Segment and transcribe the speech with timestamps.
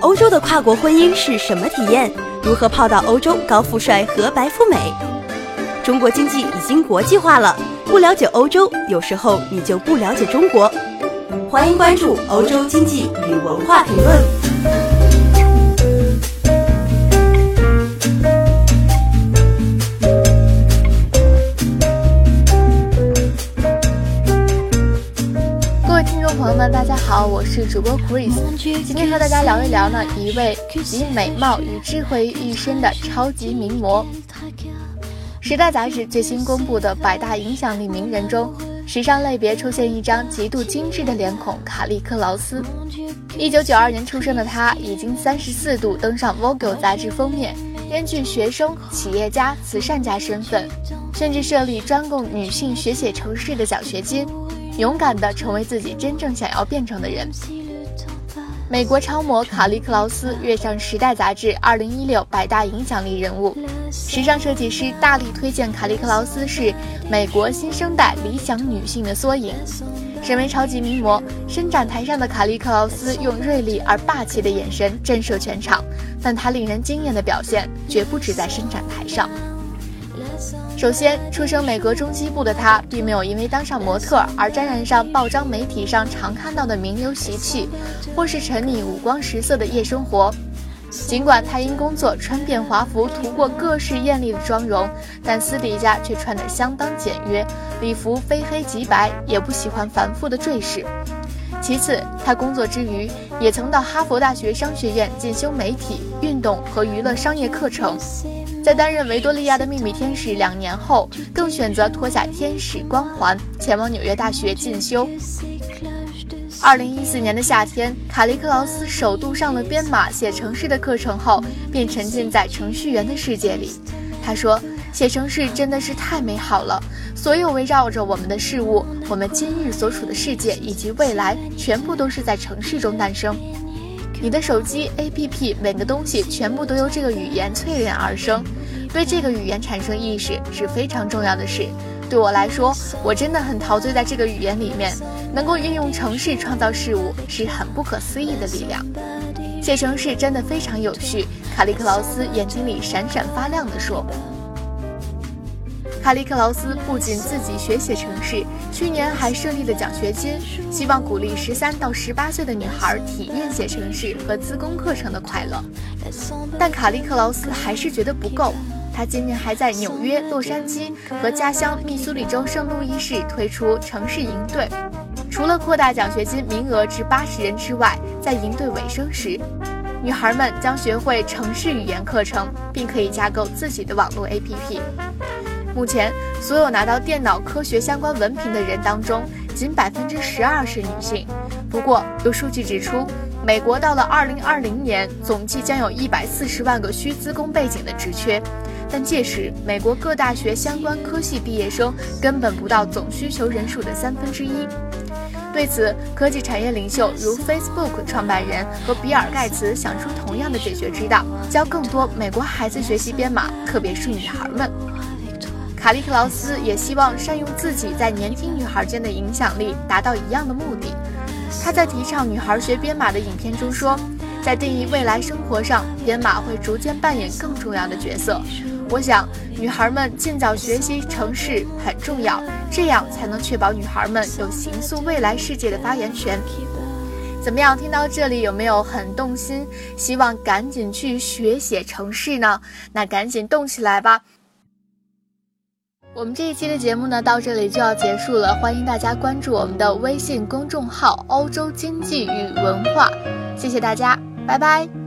[0.00, 2.12] 欧洲的跨国婚姻是什么体验？
[2.42, 4.76] 如何泡到欧洲高富帅和白富美？
[5.82, 10.70] 中国经济已经国际化了，不了解欧洲，有时候你就不了解中国。
[11.50, 14.37] 欢迎关注欧洲经济与文化评论。
[26.48, 34.06] 朋友们，大家好，我是主播 Chris，今天和大家聊一聊呢一位集美貌与智慧于一身的超级名模。
[35.42, 38.50] 时代杂志最新公布的百大影响力名人中，
[38.86, 42.64] 时尚类别出现一张极度精致的脸孔——卡利克劳斯。
[43.36, 47.54] 一九九二年出生的他，已经三十四度登上 Vogue 杂志封面，
[47.90, 50.66] 兼具学生、企业家、慈善家身份，
[51.12, 54.26] 甚至设立专供女性学写城市的奖学金。
[54.78, 57.28] 勇敢地成为自己真正想要变成的人。
[58.70, 63.56] 美国超模卡利克劳斯跃上《时代》杂志2016百大影响力人物，
[63.90, 66.72] 时尚设计师大力推荐卡利克劳斯是
[67.10, 69.54] 美国新生代理想女性的缩影。
[70.22, 75.82] 身为超级名模，伸展台上的卡利克劳斯用锐利而霸气的眼神震慑全场，
[76.22, 79.28] 但她令人惊艳的表现绝不止在伸展台上。
[80.78, 87.68] 首先，出生美国中西部的他，并没有因为当上模特而沾染上报章媒体上常看到的名流习气，
[88.14, 90.32] 或是沉溺五光十色的夜生活。
[90.88, 94.88] 尽管他因工作穿遍华服，涂过各式艳丽的妆容，
[95.24, 97.44] 但私底下却穿得相当简约，
[97.80, 100.86] 礼服非黑即白，也不喜欢繁复的坠饰。
[101.68, 107.94] 其次，他工作之余也曾到哈佛大学商学院进修媒体、运动和娱乐商业课程。
[108.64, 115.06] 在担任维多利亚的秘密天使两年后，更选择脱下天使光环，前往纽约大学进修。
[116.62, 123.72] 二零一四年的夏天，卡利克劳斯首度上了编码写程式的课程后，便沉浸在程序员的世界里。
[124.24, 124.58] 他说
[124.90, 126.82] ：“写程式真的是太美好了，
[127.18, 133.36] 所有围绕着我们的事物，我们今日所处的世界以及未来，全部都是在城市中诞生。”
[134.22, 138.44] 你的手机 APP 每个东西全部都由这个语言淬炼而生，
[138.92, 141.66] 对这个语言产生意识是非常重要的事。
[142.08, 144.96] 对我来说，我真的很陶醉在这个语言里面，
[145.34, 148.80] 能够运用城市创造事物是很不可思议的力量。
[149.60, 151.26] 写城市真的非常有趣，
[151.56, 154.06] 卡利克劳斯眼睛里闪闪发亮地说。
[156.08, 158.42] 卡利克劳斯不仅自己学写城市，
[158.72, 160.40] 去年还设立了奖学金，
[160.72, 165.62] 希望鼓励十三到十八岁的女孩体验写城市和自工课程的快乐。
[166.58, 168.54] 但卡利克劳斯还是觉得不够，
[168.90, 174.66] 他今年还在纽约、洛杉矶和家乡密苏里州圣路易市推出城市营队。
[175.30, 179.38] 除了扩大奖学金名额至八十人之外，在营队尾声时，
[180.02, 184.80] 女孩们将学会城市语言课程，并可以架构自己的网络 APP。
[185.78, 186.12] 目前，
[186.42, 189.22] 所有拿到电脑科学相关文凭的人当中，
[189.54, 191.24] 仅百分之十二是女性。
[191.70, 193.06] 不过，有数据指出，
[193.46, 198.42] 美国到了二零二零年，总计将有一百四十万个需资工背景的职缺，
[198.90, 204.66] 但届时，美国各大学相关科系毕业生根本不到总需求人数的三分之一。
[205.52, 214.68] 对此，科技产业领袖如 Facebook 创办人和比尔盖茨想出同样的解决之道，教更多美国孩子学习编码，特别是女孩们。
[215.78, 220.88] 卡利克劳斯也希望善用自己在年轻女孩间的影响力，达到一样的目的。
[221.62, 223.98] 他在提倡女孩学编码的影片中说，
[224.42, 228.42] 在定义未来生活上，编码会逐渐扮演更重要的角色。
[228.90, 236.40] 我想，女孩们尽早学习城市很重要，这样才能确保女孩们有形塑未来世界的发言权。
[237.40, 237.78] 怎么样？
[237.78, 239.66] 听到这里有没有很动心？
[239.96, 242.60] 希望赶紧去学写程式呢？
[242.92, 244.20] 那赶紧动起来吧！
[246.18, 248.52] 我们这一期的节目呢，到这里就要结束了。
[248.60, 253.08] 欢迎大家关注我们的微信公众号“欧洲经济与文化”，
[253.56, 254.97] 谢谢大家，拜拜。